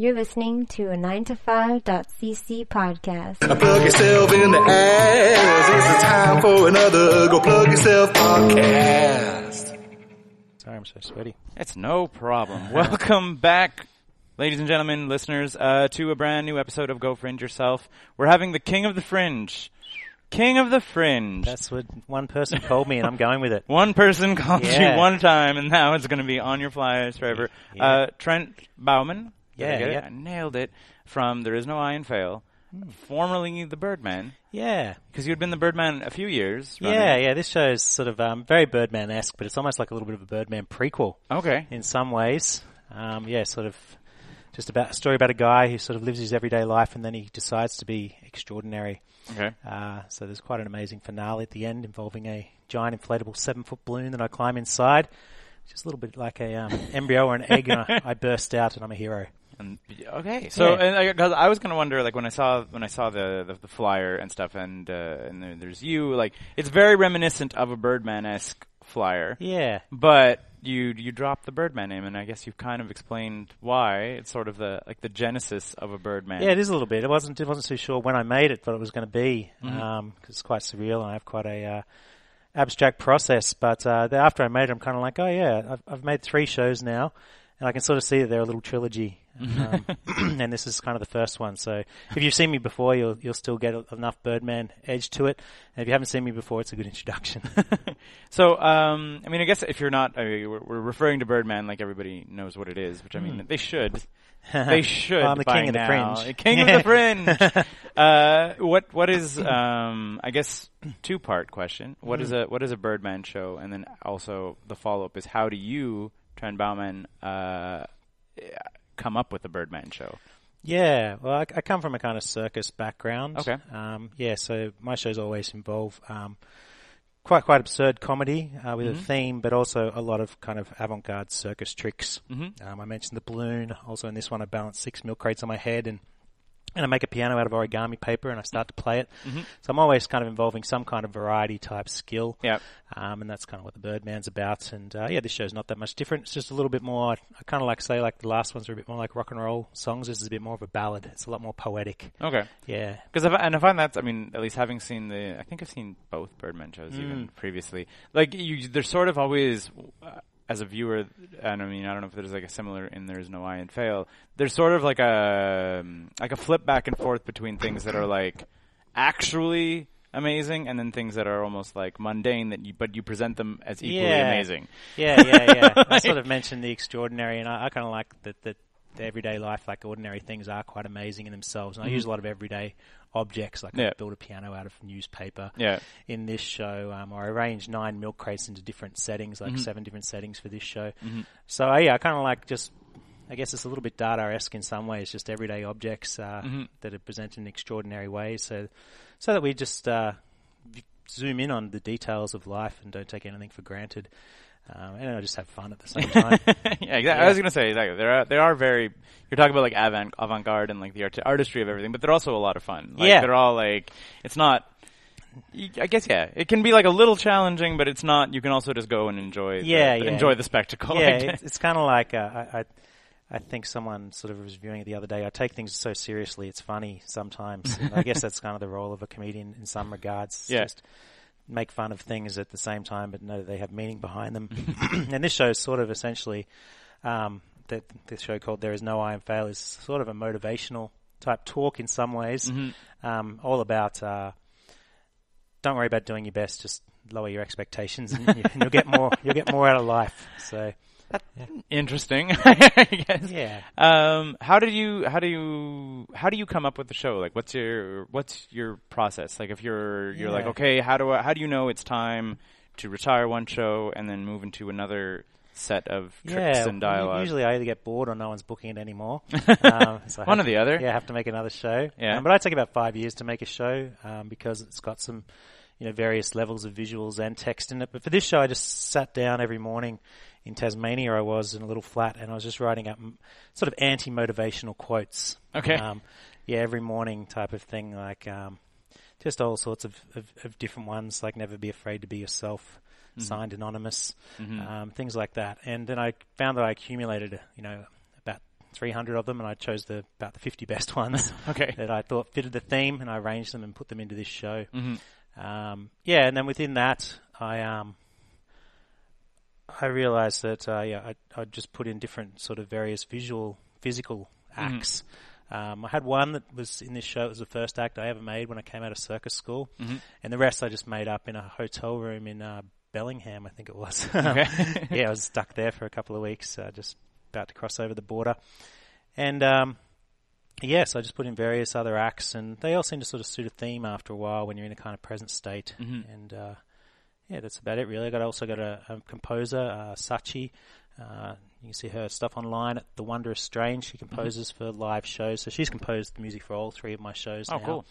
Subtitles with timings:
[0.00, 3.38] You're listening to a 9to5.cc podcast.
[3.40, 5.94] Plug yourself in the ass.
[5.96, 9.76] It's time for another Go Plug Yourself podcast.
[10.58, 11.34] Sorry, I'm so sweaty.
[11.56, 12.70] It's no problem.
[12.72, 13.88] Welcome back,
[14.36, 17.88] ladies and gentlemen, listeners, uh, to a brand new episode of Go Fringe Yourself.
[18.16, 19.72] We're having the King of the Fringe.
[20.30, 21.44] King of the Fringe.
[21.44, 23.64] That's what one person called me, and I'm going with it.
[23.66, 24.92] one person called Yeah.
[24.92, 27.50] you one time, and now it's going to be on your flyers forever.
[27.74, 27.84] Yeah.
[27.84, 29.32] Uh, Trent Baumann.
[29.58, 29.92] Yeah, it?
[29.92, 30.08] yeah.
[30.10, 30.70] Nailed it.
[31.04, 32.42] From There Is No I in Fail.
[33.06, 34.32] Formerly the Birdman.
[34.50, 36.76] Yeah, Because you had been the Birdman a few years.
[36.80, 37.34] yeah, yeah.
[37.34, 40.14] This show is sort of um, very Birdman-esque, but it's almost like a little bit
[40.14, 41.66] of a Birdman prequel Okay.
[41.70, 42.62] in some ways.
[42.90, 43.76] Um, yeah, sort of
[44.54, 47.04] just about a story about a guy who sort of lives his everyday life, and
[47.04, 49.00] then he decides to be extraordinary.
[49.30, 49.54] Okay.
[49.66, 53.84] Uh, so there's quite an amazing finale at the end involving a giant inflatable seven-foot
[53.84, 55.08] balloon that I climb inside.
[55.68, 58.54] Just a little bit like a um, embryo or an egg, and I, I burst
[58.54, 59.26] out, and I'm a hero.
[59.58, 60.84] And, okay, so Yeah.
[60.84, 63.54] and because I was gonna wonder, like when I saw when I saw the the,
[63.54, 64.92] the flyer and stuff, and uh,
[65.28, 70.44] and there, there's you, like it's very reminiscent of a Birdman esque flyer, Yeah, but
[70.62, 74.00] you you dropped the Birdman name, and I guess you've kind of explained why.
[74.18, 76.42] It's sort of the like the genesis of a Birdman.
[76.42, 77.04] Yeah, it is a little bit.
[77.04, 77.40] It wasn't.
[77.40, 79.72] It wasn't too sure when I made it but it was going to be because
[79.74, 80.08] Mm-hmm.
[80.28, 81.82] it's quite surreal and I have quite a uh,
[82.54, 83.54] abstract process.
[83.54, 86.22] But uh, after I made it, I'm kind of like, oh yeah, I've, I've made
[86.22, 87.12] three shows now,
[87.60, 89.20] and I can sort of see that they're a little trilogy.
[89.40, 89.84] Um,
[90.40, 91.56] and this is kind of the first one.
[91.56, 91.82] So
[92.16, 95.40] if you've seen me before, you'll you'll still get enough Birdman edge to it.
[95.76, 97.42] And if you haven't seen me before, it's a good introduction.
[98.30, 101.26] So, um, I mean, I guess if you're not, I mean, we're, we're referring to
[101.26, 104.00] Birdman like everybody knows what it is, which I mean, they should.
[104.52, 105.20] They should.
[105.22, 105.28] Hmm.
[105.28, 106.14] I'm the king of the now.
[106.14, 106.36] fringe.
[106.36, 107.28] King of the fringe.
[107.96, 109.38] uh, what what is?
[109.38, 110.70] Um, I guess
[111.02, 111.96] two part question.
[112.00, 112.24] What Hmm.
[112.24, 113.58] is a what is a Birdman show?
[113.60, 117.84] And then also the follow up is how do you, Trent Baumann, uh,
[118.98, 120.18] come up with the Birdman show?
[120.62, 123.38] Yeah, well, I, I come from a kind of circus background.
[123.38, 123.56] Okay.
[123.72, 126.36] Um, yeah, so my shows always involve um,
[127.22, 128.98] quite quite absurd comedy uh, with Mm-hmm.
[128.98, 132.20] a theme, but also a lot of kind of avant-garde circus tricks.
[132.30, 132.60] Mhm.
[132.66, 133.74] Um, I mentioned the balloon.
[133.86, 136.00] Also, in this one, I balance six milk crates on my head and.
[136.78, 139.08] And I make a piano out of origami paper, and I start to play it.
[139.26, 139.40] Mm-hmm.
[139.40, 142.38] So I'm always kind of involving some kind of variety type skill.
[142.40, 142.60] Yeah.
[142.94, 144.72] Um, and that's kind of what the Birdman's about.
[144.72, 146.22] And uh, yeah, this show's not that much different.
[146.22, 147.14] It's just a little bit more.
[147.14, 149.32] I kind of like say like the last ones are a bit more like rock
[149.32, 150.06] and roll songs.
[150.06, 151.06] This is a bit more of a ballad.
[151.12, 152.12] It's a lot more poetic.
[152.20, 152.44] Okay.
[152.66, 152.96] Yeah.
[153.12, 155.68] Because and I find that I mean, at least having seen the, I think I've
[155.68, 157.02] seen both Birdman shows Mm.
[157.02, 157.86] even previously.
[158.14, 159.70] Like you, they're sort of always,
[160.02, 161.04] uh, as a viewer,
[161.42, 163.58] and I mean, I don't know if there's like a similar in There's No I
[163.58, 164.08] in Fail.
[164.36, 167.94] There's sort of like a um, like a flip back and forth between things that
[167.94, 168.44] are like
[168.94, 173.36] actually amazing and then things that are almost like mundane that you but you present
[173.36, 174.26] them as equally Yeah.
[174.32, 174.66] amazing.
[174.96, 175.84] Yeah, yeah, yeah.
[175.88, 178.56] I sort of mentioned the extraordinary, and I, I kind of like that, that
[178.96, 181.78] the everyday life, like ordinary things, are quite amazing in themselves.
[181.78, 182.74] And I use a lot of everyday
[183.14, 183.80] objects, like Mm-hmm.
[183.80, 183.90] Yeah.
[183.90, 185.50] I build a piano out of newspaper.
[185.56, 185.78] Yeah.
[186.06, 189.54] In this show, um, or I arranged nine milk crates into different settings, Mm-hmm.
[189.54, 190.92] like seven different settings for this show.
[191.46, 192.72] So uh, yeah, I kind of like just.
[193.30, 196.62] I guess it's a little bit Dada-esque in some ways, just everyday objects uh, Mm-hmm.
[196.80, 198.42] that are presented in extraordinary ways.
[198.42, 198.68] So,
[199.18, 200.12] so that we just uh,
[201.10, 204.08] zoom in on the details of life and don't take anything for granted.
[204.74, 206.38] Um, and I just have fun at the same time.
[206.80, 207.10] yeah, exactly.
[207.10, 207.96] I was gonna say exactly.
[207.96, 208.90] There are there are very
[209.30, 212.00] you're talking about like avant avant garde and like the art- artistry of everything, but
[212.00, 212.94] they're also a lot of fun.
[212.98, 213.20] Like, Yeah.
[213.20, 213.90] they're all like
[214.24, 214.70] it's not.
[215.80, 218.34] I guess yeah, it can be like a little challenging, but it's not.
[218.34, 219.60] You can also just go and enjoy.
[219.60, 220.10] Yeah, the, yeah.
[220.10, 220.96] enjoy the spectacle.
[220.96, 222.64] Yeah, it's, it's kind of like uh, I, I,
[223.30, 225.24] I think someone sort of was viewing it the other day.
[225.24, 227.78] I take things so seriously; it's funny sometimes.
[227.94, 230.46] I guess that's kind of the role of a comedian in some regards.
[230.48, 230.62] Yeah.
[230.64, 230.82] Just
[231.48, 234.34] make fun of things at the same time, but know that they have meaning behind
[234.34, 234.48] them.
[235.12, 236.46] and this show is sort of essentially
[237.04, 240.14] um, that this show called "There Is No I In Fail" is sort of a
[240.14, 242.50] motivational type talk in some ways,
[243.02, 244.02] um, all about.
[244.02, 244.32] Uh,
[245.62, 246.62] don't worry about doing your best.
[246.62, 246.82] Just
[247.12, 249.10] lower your expectations, and, you, and you'll get more.
[249.22, 250.26] You'll get more out of life.
[250.38, 250.72] So,
[251.70, 252.32] Interesting.
[252.44, 253.30] I guess.
[253.30, 253.60] yeah.
[253.76, 257.18] Um, how did you how do you how do you come up with the show?
[257.18, 259.38] Like, what's your what's your process?
[259.40, 262.38] Like, if you're you're like, okay, how do I, how do you know it's time
[262.78, 265.24] to retire one show and then move into another
[265.54, 267.20] set of tricks yeah, and dialogue?
[267.20, 269.22] Usually, I either get bored or no one's booking it anymore.
[269.62, 270.78] um, so One or the to- other.
[270.80, 271.90] Yeah, I have to make another show.
[271.98, 272.18] Yeah.
[272.18, 275.00] Um, but I take about five years to make a show um, because it's got
[275.00, 275.24] some,
[275.78, 277.90] you know, various levels of visuals and text in it.
[277.92, 279.98] But for this show, I just sat down every morning
[280.44, 281.12] in Tasmania.
[281.14, 282.98] I was in a little flat, and I was just writing up
[283.54, 285.36] sort of anti-motivational quotes.
[285.54, 285.74] Okay.
[285.74, 286.02] Um,
[286.46, 288.58] yeah, every morning type of thing, like um,
[289.22, 292.80] just all sorts of, of, of different ones, like never be afraid to be yourself,
[293.18, 295.58] signed anonymous, um, things like that.
[295.64, 297.84] And then I found that I accumulated, you know,
[298.24, 298.40] about
[298.74, 301.74] 300 of them, and I chose the about the 50 best ones Okay.
[301.76, 304.28] that I thought fitted the theme, and I arranged them and put them into this
[304.28, 304.64] show.
[304.72, 304.98] Mhm.
[305.36, 307.94] Um, yeah, and then within that, I um,
[309.80, 313.58] I realised that uh, yeah, I I just put in different sort of various visual,
[313.80, 315.02] physical acts.
[315.50, 317.24] Um, I had one that was in this show.
[317.24, 319.70] It was the first act I ever made when I came out of circus school,
[320.22, 322.62] and the rest I just made up in a hotel room in uh,
[322.92, 324.06] Bellingham, I think it was.
[324.14, 324.88] Okay.
[324.90, 326.96] yeah, I was stuck there for a couple of weeks, uh, just
[327.32, 328.34] about to cross over the border,
[329.16, 329.76] and um,
[330.62, 333.26] yes, I just put in various other acts, and they all seem to sort of
[333.26, 335.74] suit a theme after a while when you're in a kind of present state,
[336.12, 336.54] and uh,
[337.28, 338.06] yeah, that's about it really.
[338.06, 340.50] I got also got a, a composer, uh, Sachi.
[341.00, 343.84] Uh, you can see her stuff online at The Wondrous Strange.
[343.84, 347.12] She composes for live shows, so she's composed the music for all three of my
[347.12, 347.48] shows.
[347.50, 347.64] Oh, now.
[347.64, 347.86] cool.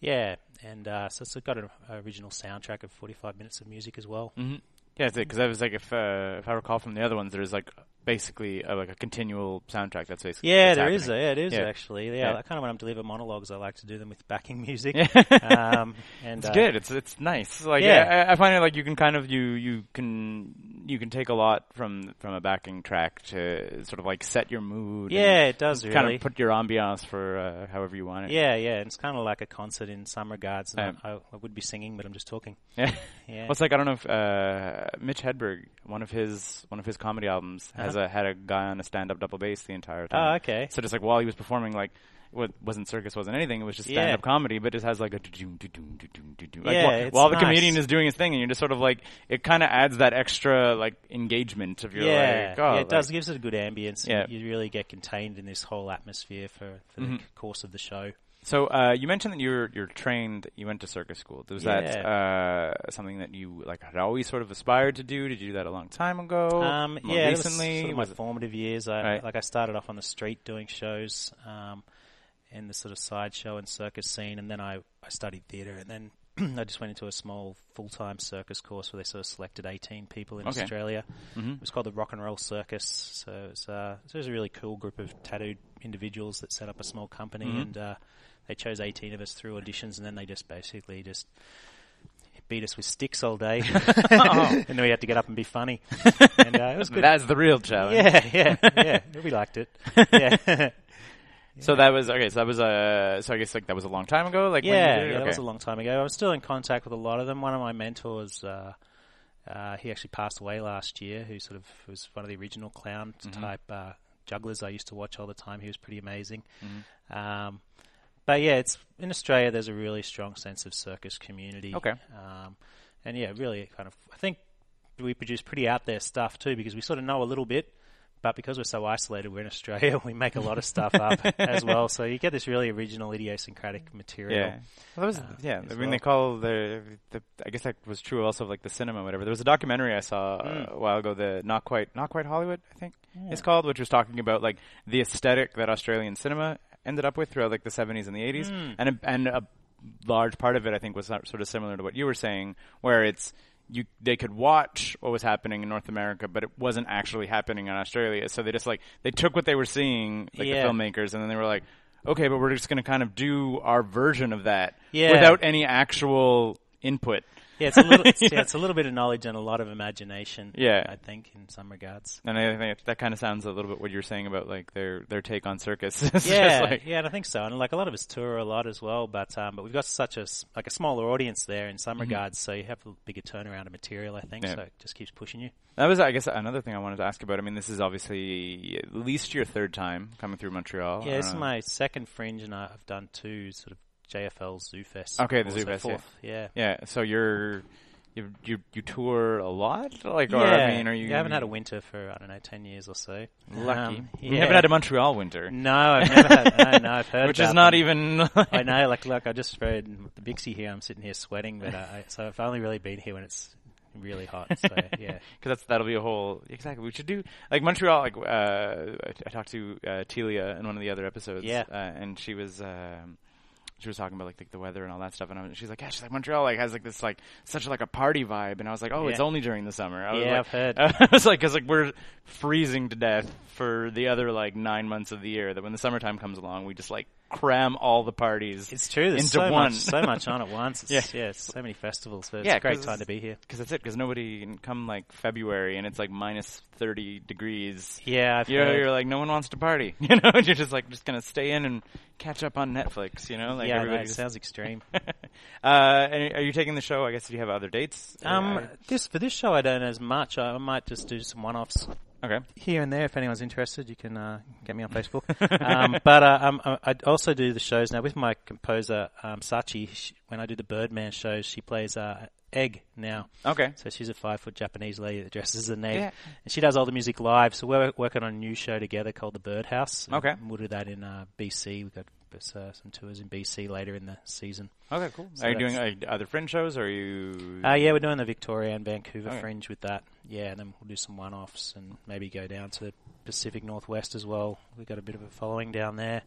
[0.00, 4.06] Yeah, and uh, so it's got an original soundtrack of 45 minutes of music as
[4.06, 4.32] well.
[4.36, 4.56] hmm
[4.96, 7.52] Yeah, because I was like, if uh, if I recall from the other ones, there's
[7.52, 7.70] like
[8.04, 10.06] basically uh, like a continual soundtrack.
[10.06, 11.02] That's basically Yeah, there is.
[11.02, 11.20] happening.
[11.22, 11.60] Yeah, it is Yeah.
[11.68, 12.06] actually.
[12.08, 12.36] Yeah, Yeah.
[12.38, 14.96] I kind of when I'm delivering monologues, I like to do them with backing music.
[14.96, 15.94] Um,
[16.24, 16.76] and It's uh, good.
[16.76, 17.64] It's it's nice.
[17.64, 18.26] Like Yeah.
[18.28, 21.28] I, I find it like you can kind of you you can you can take
[21.28, 25.12] a lot from from a backing track to sort of like set your mood.
[25.12, 25.94] Yeah, it does really.
[25.94, 28.32] Kind of put your ambiance for uh, however you want it.
[28.32, 28.80] yeah, yeah.
[28.80, 30.74] It's kind of like a concert in some regards.
[30.76, 32.56] Um, I, I would be singing, but I'm just talking.
[32.76, 32.92] Yeah.
[33.28, 33.42] Yeah.
[33.42, 36.86] Well, it's like I don't know if uh, Mitch Hedberg, one of his one of
[36.86, 38.06] his comedy albums, has Uh-huh.
[38.06, 40.32] a had a guy on a stand up double bass the entire time.
[40.32, 40.68] Oh, okay.
[40.70, 41.90] So just like while he was performing, like
[42.32, 43.60] what wasn't circus, wasn't anything.
[43.60, 45.68] It was just stand up comedy, but it just has like a do do do
[45.68, 46.08] do
[46.38, 47.42] do do like Yeah, while, while the nice.
[47.44, 49.96] comedian is doing his thing, and you're just sort of like it kind of adds
[49.96, 53.10] that extra like engagement of your yeah, like oh, yeah, it like- does.
[53.10, 54.06] gives it a good ambience.
[54.06, 54.26] Yeah.
[54.28, 58.12] You really get contained in this whole atmosphere for, for the course of the show.
[58.42, 60.48] So uh, you mentioned that you're you're trained.
[60.56, 61.44] You went to circus school.
[61.50, 65.28] Was that uh, something that you like had always sort of aspired to do?
[65.28, 66.62] Did you do that a long time ago?
[66.62, 67.80] Um, More yeah, recently.
[67.80, 68.88] sort of my it- formative years.
[68.88, 69.24] I, Right.
[69.24, 71.82] Like I started off on the street doing shows um,
[72.50, 75.88] in the sort of sideshow and circus scene, and then I, I studied theatre, and
[75.90, 76.10] then
[76.58, 80.06] I just went into a small full-time circus course where they sort of selected 18
[80.06, 80.62] people in Okay.
[80.62, 81.04] Australia.
[81.36, 81.56] Mhm.
[81.56, 82.84] It was called the Rock and Roll Circus.
[83.24, 86.52] So it was, uh, so it was a really cool group of tattooed individuals that
[86.52, 87.62] set up a small company, Mhm.
[87.62, 87.94] and uh,
[88.50, 91.24] they chose 18 of us through auditions, and then they just basically just
[92.48, 93.62] beat us with sticks all day,
[94.10, 95.80] and then we had to get up and be funny.
[96.36, 97.04] And uh, it was good.
[97.04, 97.94] That's the real challenge.
[98.34, 99.20] Yeah, yeah, yeah.
[99.22, 99.68] We liked it.
[100.12, 100.70] Yeah,
[101.60, 102.28] So that was okay.
[102.30, 104.50] So that was uh, so I guess like that was a long time ago.
[104.50, 105.18] Like yeah, yeah.
[105.18, 106.00] That was a long time ago.
[106.00, 107.40] I was still in contact with a lot of them.
[107.40, 108.72] One of my mentors, uh,
[109.48, 111.22] uh, he actually passed away last year.
[111.22, 113.40] Who sort of was one of the original clown Mm-hmm.
[113.40, 113.92] type uh,
[114.26, 115.60] jugglers I used to watch all the time.
[115.60, 116.42] He was pretty amazing.
[116.64, 117.18] Mm-hmm.
[117.18, 117.60] Um,
[118.26, 119.50] but yeah, it's in Australia.
[119.50, 121.74] There's a really strong sense of circus community.
[121.74, 121.90] Okay.
[121.90, 122.56] Um,
[123.04, 123.96] and yeah, really kind of.
[124.12, 124.38] I think
[124.98, 127.72] we produce pretty out there stuff too because we sort of know a little bit.
[128.22, 129.98] But because we're so isolated, we're in Australia.
[130.04, 133.12] We make a lot of stuff up as well, so you get this really original,
[133.12, 134.38] idiosyncratic material.
[134.38, 134.58] Yeah,
[134.94, 135.60] well, that was uh, yeah.
[135.60, 135.90] I mean, well.
[135.90, 136.82] they call the,
[137.12, 139.24] the I guess that was true also of like the cinema, whatever.
[139.24, 140.70] There was a documentary I saw Mm.
[140.70, 142.92] a while ago, the not quite not quite Hollywood, I think
[143.30, 147.28] it's called, which was talking about like the aesthetic that Australian cinema ended up with
[147.30, 148.74] throughout like the seventies and the eighties, Mm.
[148.78, 149.42] and a, and a
[150.06, 152.56] large part of it I think was sort of similar to what you were saying,
[152.80, 153.32] where it's
[153.72, 157.68] you they could watch what was happening in North America, but it wasn't actually happening
[157.68, 158.28] in Australia.
[158.28, 160.62] So they just like they took what they were seeing, like Yeah.
[160.62, 161.62] the filmmakers, and then they were like,
[162.06, 165.12] okay, but we're just going to kind of do our version of that Yeah.
[165.12, 167.22] without any actual input.
[167.60, 169.60] Yeah, it's a little, it's, yeah, it's a little bit of knowledge and a lot
[169.60, 170.52] of imagination.
[170.56, 170.84] Yeah.
[170.88, 172.20] I think in some regards.
[172.24, 174.72] And I think that kind of sounds a little bit what you're saying about like
[174.72, 176.02] their their take on circus.
[176.24, 177.42] Yeah, like- yeah, and I think so.
[177.44, 179.72] And like a lot of us tour a lot as well, but um, but we've
[179.72, 180.26] got such a
[180.56, 183.72] like a smaller audience there in some regards, so you have a bigger turnaround of
[183.72, 184.16] material.
[184.16, 184.44] I think Mm-hmm.
[184.50, 184.54] Yeah.
[184.56, 184.62] so.
[184.62, 185.50] It just keeps pushing you.
[185.76, 187.38] That was, I guess, another thing I wanted to ask about.
[187.38, 191.04] I mean, this is obviously at least your third time coming through Montreal.
[191.06, 193.78] Yeah, this is my second fringe, and I've done two sort of
[194.10, 195.20] JFL Zoo Fest.
[195.20, 195.98] Okay, the Zoo Fest, yeah.
[196.22, 196.48] Yeah.
[196.54, 197.62] Yeah, so you're
[198.16, 201.06] you you you tour a lot, like, Yeah, or I mean, are you?
[201.14, 203.26] I haven't had a winter for I don't know ten years or so.
[203.52, 203.98] lucky.
[203.98, 206.58] Um, You haven't had a Montreal winter, No, I've never had.
[206.58, 207.80] No, no, I've heard which is not them.
[207.80, 208.28] even.
[208.52, 209.86] I know, like, look, I just read
[210.16, 210.70] the Bixi here.
[210.70, 213.54] I'm sitting here sweating, but I, I, so I've only really been here when it's
[213.94, 214.58] really hot.
[214.58, 216.84] So yeah, because that's that'll be a whole exactly.
[216.84, 218.00] We should do like Montreal.
[218.00, 221.62] Like uh, I, I talked to uh, Telia in one of the other episodes, Yeah.
[221.70, 222.60] uh, and she was.
[222.60, 223.18] Um,
[223.80, 225.56] she was talking about like, like the weather and all that stuff, and I was,
[225.58, 228.24] she's like, yeah, she's like Montreal like has like this like such like a party
[228.24, 230.06] vibe, and I was like, oh, it's only during the summer.
[230.06, 230.78] I was Yeah, like, I've heard.
[230.78, 231.92] I was like, because like we're
[232.24, 235.52] freezing to death for the other like nine months of the year.
[235.54, 238.70] That when the summertime comes along, we just like cram all the parties.
[238.72, 239.10] It's true.
[239.10, 239.50] There's into so one.
[239.52, 240.82] much, so much on at once.
[240.82, 241.02] It's, Yeah.
[241.14, 242.26] yeah, it's so many festivals.
[242.26, 243.36] So it's Yeah, a great time to be here.
[243.40, 243.82] Because that's it.
[243.82, 248.00] Because nobody can come like February and it's like minus thirty degrees.
[248.04, 249.94] Yeah, You know, you're like no one wants to party.
[250.00, 251.82] You know, and you're just like just gonna stay in and
[252.18, 253.30] catch up on Netflix.
[253.30, 254.82] You know, like yeah, no, everybody it just- sounds extreme.
[254.94, 254.98] uh,
[255.66, 257.04] and are you taking the show?
[257.04, 258.16] I guess do you have other dates?
[258.24, 260.36] Um, I- this for this show I don't as much.
[260.38, 261.86] I, I might just do some one-offs
[262.24, 262.38] okay.
[262.56, 263.04] here and there.
[263.04, 265.22] If anyone's interested, you can uh, get me on Facebook.
[265.60, 269.40] um, but uh, um, I I also do the shows now with my composer um,
[269.40, 269.88] Sachi.
[269.92, 273.28] She, when I do the Birdman shows, she plays uh, Egg now.
[273.46, 273.72] Okay.
[273.76, 276.10] So she's a five-foot Japanese lady that dresses as an egg, Yeah.
[276.44, 277.54] and she does all the music live.
[277.54, 280.06] So we're working on a new show together called The Birdhouse.
[280.06, 280.34] and Okay.
[280.44, 281.84] we'll do that in uh, BC.
[281.84, 282.06] We've got
[282.56, 284.68] uh, some tours in BC later in the season.
[284.90, 285.10] Okay.
[285.14, 285.28] Cool.
[285.34, 286.76] So are you doing uh, other fringe shows?
[286.76, 287.60] Or are you?
[287.64, 289.40] Uh, yeah, we're doing the Victoria and Vancouver Okay.
[289.40, 290.02] Fringe with that.
[290.28, 292.92] Yeah, and then we'll do some one-offs and maybe go down to the
[293.24, 294.58] Pacific Northwest as well.
[294.76, 296.22] We've got a bit of a following down there.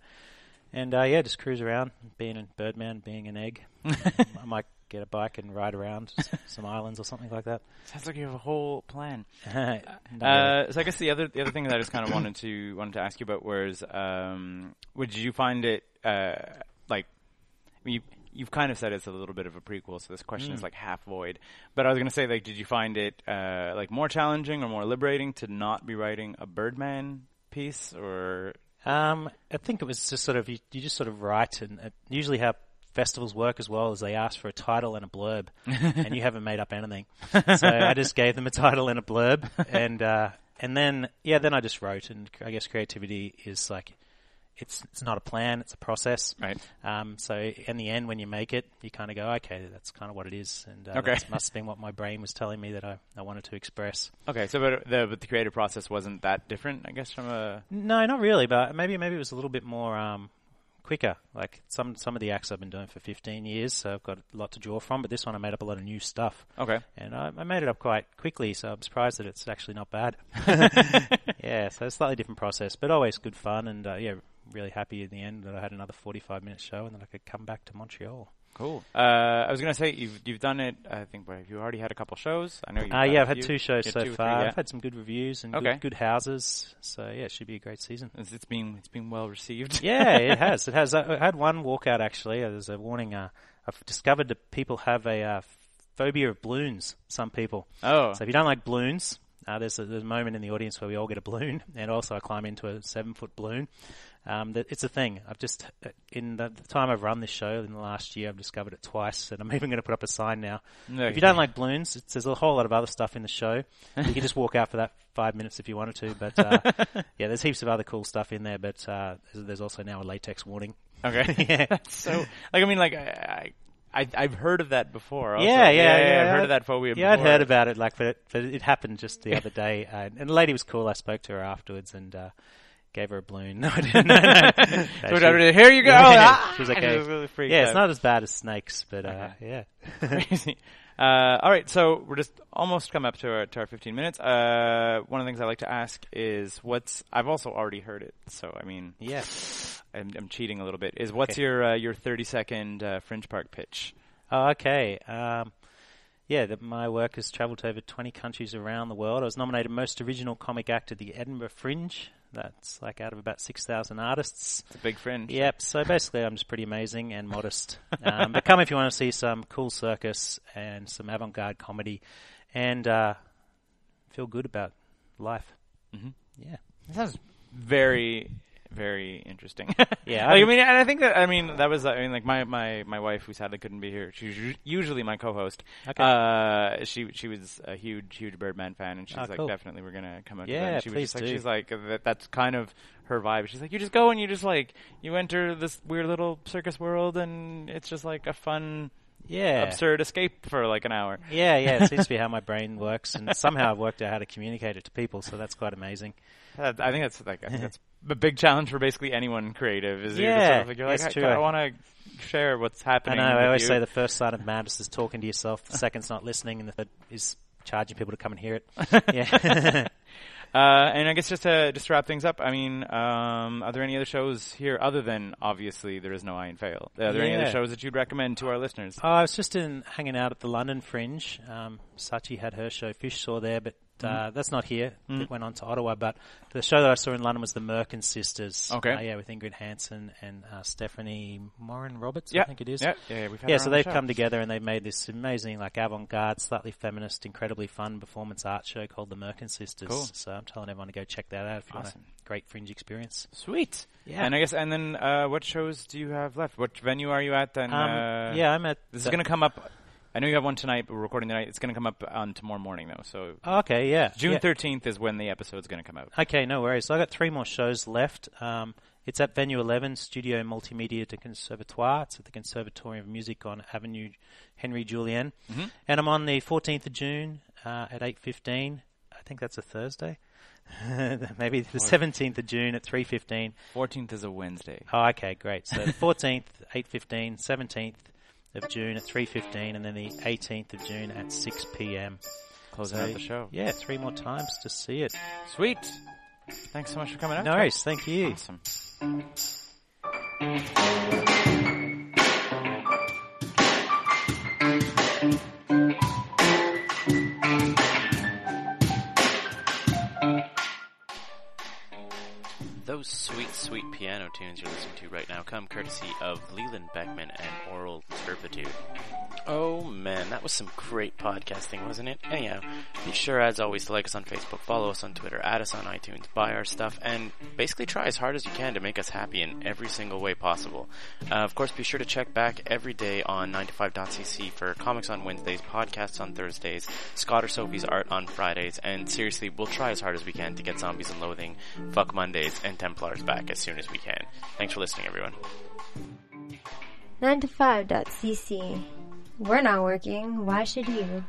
[0.73, 3.63] And uh, yeah, just cruise around, being a Birdman, being an egg.
[3.85, 6.13] I might get a bike and ride around
[6.47, 7.61] some islands or something like that.
[7.85, 9.25] Sounds like you have a whole plan.
[9.55, 9.81] Really.
[10.21, 12.35] Uh, so I guess the other the other thing that I just kind of wanted
[12.35, 16.35] to wanted to ask you about was, um, would you find it uh,
[16.87, 17.07] like
[17.83, 18.01] you
[18.33, 20.63] you've kind of said it's a little bit of a prequel, so this question is
[20.63, 21.39] like half void.
[21.75, 24.63] But I was going to say, like, did you find it uh, like more challenging
[24.63, 28.53] or more liberating to not be writing a Birdman piece, or
[28.85, 31.79] Um, I think it was just sort of you, you just sort of write, and
[31.79, 32.53] uh, usually how
[32.93, 36.21] festivals work as well is they ask for a title and a blurb, and you
[36.21, 37.05] haven't made up anything.
[37.31, 41.39] So I just gave them a title and a blurb, and uh, and then yeah,
[41.39, 43.93] then I just wrote, and I guess creativity is like.
[44.57, 46.35] It's it's not a plan; it's a process.
[46.39, 46.57] right?
[46.83, 49.89] Um, so in the end, when you make it, you kind of go, okay, that's
[49.91, 51.15] kind of what it is, and uh, Okay.
[51.15, 53.55] that must have been what my brain was telling me that I, I wanted to
[53.55, 54.11] express.
[54.27, 57.63] Okay, so but the but the creative process wasn't that different, I guess, from a
[57.71, 60.29] No, not really, but maybe maybe it was a little bit more um,
[60.83, 61.15] quicker.
[61.33, 64.19] Like some some of the acts I've been doing for 15 years, so I've got
[64.19, 65.01] a lot to draw from.
[65.01, 66.77] But this one, I made up a lot of new stuff, okay.
[66.95, 68.53] and I, I made it up quite quickly.
[68.53, 70.15] So I'm surprised that it's actually not bad.
[71.43, 74.13] yeah, so it's a slightly different process, but always good fun, and uh, yeah,
[74.53, 77.05] really happy in the end that I had another 45 minute show and that I
[77.05, 78.31] could come back to Montreal.
[78.55, 78.83] Cool.
[78.93, 80.75] Uh, I was gonna say you've you've done it.
[80.87, 82.61] I think what, you already had a couple shows.
[82.67, 82.81] I know.
[82.83, 84.41] You've Uh, yeah, I've had two shows so two or three, far.
[84.43, 84.47] yeah.
[84.49, 85.71] I've had some good reviews and Okay.
[85.71, 88.11] good, good houses, so yeah, it should be a great season.
[88.15, 89.81] It's, it's been it's been well received.
[89.81, 90.67] Yeah, it has.
[90.67, 90.93] It has.
[90.93, 92.43] I I had one walkout actually.
[92.43, 93.15] Uh, There's a warning.
[93.15, 93.29] Uh,
[93.67, 95.41] I've discovered that people have a uh,
[95.95, 96.95] phobia of balloons.
[97.07, 97.67] Some people.
[97.81, 99.17] Oh, So if you don't like balloons,
[99.47, 101.63] uh, there's, a, there's a moment in the audience where we all get a balloon,
[101.75, 103.67] and also I climb into a seven foot balloon.
[104.25, 105.19] Um, that it's a thing.
[105.27, 108.37] I've just uh, in the, time I've run this show in the last year, I've
[108.37, 110.61] discovered it twice, and I'm even going to put up a sign now.
[110.87, 113.21] No, If you don't like balloons, it's, there's a whole lot of other stuff in
[113.21, 113.63] the show.
[113.97, 116.59] You can just walk out for that five minutes if you wanted to, but uh,
[117.17, 118.57] yeah, there's heaps of other cool stuff in there.
[118.57, 120.73] But uh, there's, also now a latex warning.
[121.03, 121.45] Okay.
[121.69, 121.77] yeah.
[121.89, 122.11] so,
[122.53, 123.51] like, I mean, like, I,
[123.93, 125.35] I, I've heard of that before.
[125.35, 125.45] Also.
[125.45, 126.93] Yeah, yeah, yeah, I've heard of that phobia.
[126.95, 129.85] Yeah, I'd heard about it, like, but it, but it happened just the other day,
[129.85, 130.87] uh, and the lady was cool.
[130.87, 132.29] I spoke to her afterwards and uh,
[132.93, 133.59] gave her a balloon.
[133.61, 134.07] No, I didn't.
[134.07, 134.51] No, no.
[135.09, 135.15] So
[135.49, 135.91] she- here you go.
[135.91, 136.53] Yeah, Ah!
[136.55, 136.97] she was okay.
[136.97, 139.63] was really freaked yeah, it's not as bad as snakes, but uh, yeah.
[139.99, 140.57] Crazy.
[140.97, 144.19] Uh, all right, so we're just almost come up to our to our 15 minutes.
[144.19, 148.03] Uh, one of the things I like to ask is what's I've also already heard
[148.03, 149.23] it, so I mean, yeah.
[149.95, 150.93] I'm, I'm cheating a little bit.
[150.97, 151.41] Is what's Okay.
[151.43, 153.93] your uh, your 30 second uh, Fringe Park pitch?
[154.31, 154.97] Oh, okay.
[155.07, 155.51] Um,
[156.27, 159.21] yeah, that my work has travelled to over 20 countries around the world.
[159.21, 162.09] I was nominated Most Original Comic Act at the Edinburgh Fringe.
[162.33, 164.63] That's like out of about 6,000 artists.
[164.67, 165.29] It's a big Fringe.
[165.31, 165.61] Yep.
[165.61, 167.77] So basically, I'm just pretty amazing and modest.
[168.03, 172.01] Um, but come if you want to see some cool circus and some avant-garde comedy,
[172.53, 173.13] and uh,
[174.11, 174.73] feel good about
[175.19, 175.45] life.
[175.95, 176.57] hmm Yeah.
[176.89, 177.17] That sounds
[177.53, 178.29] very
[178.73, 179.73] very interesting.
[180.05, 182.25] Yeah, like, I mean, and I think that I mean that was I mean like
[182.25, 184.11] my my my wife who sadly couldn't be here.
[184.13, 185.63] She's usually my co-host.
[185.87, 186.03] Okay.
[186.03, 189.47] Uh, she she was a huge huge Birdman fan, and she's Oh, like cool.
[189.47, 190.47] definitely we're gonna come out.
[190.47, 190.73] to Yeah, that.
[190.73, 191.29] And she was please just like do.
[191.33, 192.73] she's like that, that's kind of
[193.05, 193.47] her vibe.
[193.47, 196.77] She's like you just go and you just like you enter this weird little circus
[196.79, 198.91] world, and it's just like a fun
[199.27, 199.63] Yeah.
[199.63, 201.19] absurd escape for like an hour.
[201.31, 201.83] Yeah, yeah.
[201.83, 204.25] It seems to be how my brain works, and somehow I've worked out how to
[204.25, 205.21] communicate it to people.
[205.21, 206.13] So that's quite amazing.
[206.57, 210.03] That- I think that's like I think that's a big challenge for basically anyone creative.
[210.03, 211.25] Is Yeah, sort of like, you're like it's I, true.
[211.25, 213.17] I want to share what's I happening.
[213.17, 213.23] know.
[213.23, 213.67] I always you.
[213.69, 215.63] say the first sign of madness is talking to yourself.
[215.65, 218.67] The second's not listening, and the third is charging people to come and hear it.
[219.13, 219.87] Yeah.
[220.53, 223.71] Uh, and I guess just to just to wrap things up, I mean, um, are
[223.71, 226.91] there any other shows here other than obviously there is no I In Fail?
[226.99, 228.99] Are there any other shows that you'd recommend to our listeners?
[229.03, 231.39] Oh, I was just in hanging out at the London Fringe.
[231.49, 234.35] Um, Sachi had her show Fish Saw there, but uh, Mm-hmm.
[234.35, 234.93] that's not here.
[235.09, 235.95] It went on to Ottawa.
[235.95, 236.15] But
[236.51, 238.69] the show that I saw in London was the Merkin Sisters.
[238.73, 238.93] Okay.
[238.93, 242.81] Uh, yeah, with Ingrid Hansen and uh, Stephanie Morin Roberts, yeah, I think it is.
[242.81, 243.91] Yeah, yeah, yeah, Yeah, so they've show.
[243.93, 248.65] come together and they've made this amazing, like avant-garde, slightly feminist, incredibly fun performance art
[248.65, 249.87] show called the Merkin Sisters.
[249.89, 250.07] Cool.
[250.13, 252.01] So I'm telling everyone to go check that out if you Awesome.
[252.01, 253.27] want a great fringe experience.
[253.31, 253.85] Sweet.
[254.05, 254.25] Yeah.
[254.25, 256.57] And I guess, and then uh, what shows do you have left?
[256.57, 257.53] What venue are you at?
[257.53, 258.77] Then Um, uh, yeah, I'm at.
[258.91, 259.69] This is going to come up.
[260.15, 261.47] I know you have one tonight, but we're recording tonight.
[261.47, 263.01] It's going to come up on tomorrow morning, though.
[263.03, 264.11] So okay, yeah.
[264.15, 264.39] June yeah.
[264.39, 266.11] thirteenth is when the episode's going to come out.
[266.17, 266.85] Okay, no worries.
[266.85, 268.29] So I got three more shows left.
[268.39, 272.03] Um, it's at Venue 11, Studio Multimedia de Conservatoire.
[272.03, 274.11] It's at the Conservatorium of Music on Avenue
[274.55, 275.33] Henri Julien.
[275.51, 275.65] Mm-hmm.
[275.87, 278.79] And I'm on the 14th of June uh, at 8.15.
[279.11, 280.19] I think that's a Thursday.
[281.37, 283.51] Maybe the 17th of June at 3.15.
[283.73, 284.81] Fourteenth is a Wednesday.
[284.93, 285.67] Oh, okay, great.
[285.67, 286.43] So 14th,
[286.73, 287.95] 8.15, 17th
[288.55, 292.19] of June at 3.15, and then the 18th of June at 6 p.m.
[292.71, 293.49] Closing So, out the show.
[293.51, 295.13] Yeah, three more times to see it.
[295.55, 295.77] Sweet.
[296.49, 297.45] Thanks so much for coming out.
[297.45, 297.81] No worries.
[297.83, 298.31] Thank you.
[298.31, 298.59] Awesome.
[312.85, 314.82] Those sweet, sweet piano tunes you're listening
[315.43, 318.67] now come courtesy of Leland Beckman and Oral Turpitude.
[319.45, 322.19] Oh man, that was some great podcasting, wasn't it?
[322.23, 322.61] Anyhow,
[323.05, 325.75] be sure as always to like us on Facebook, follow us on Twitter, add us
[325.75, 328.97] on iTunes, buy our stuff, and basically try as hard as you can to make
[328.97, 330.87] us happy in every single way possible.
[331.29, 335.25] Uh, of course, be sure to check back every day on 9to5.cc for comics on
[335.25, 339.99] Wednesdays, podcasts on Thursdays, Scott or Sophie's art on Fridays, and seriously, we'll try as
[339.99, 341.57] hard as we can to get Zombies and Loathing,
[341.91, 344.25] Fuck Mondays, and Templars back as soon as we can.
[344.57, 345.32] Thanks for listening, everyone.
[347.21, 348.83] 9to5.cc.
[349.39, 350.45] We're not working.
[350.45, 351.23] Why should you?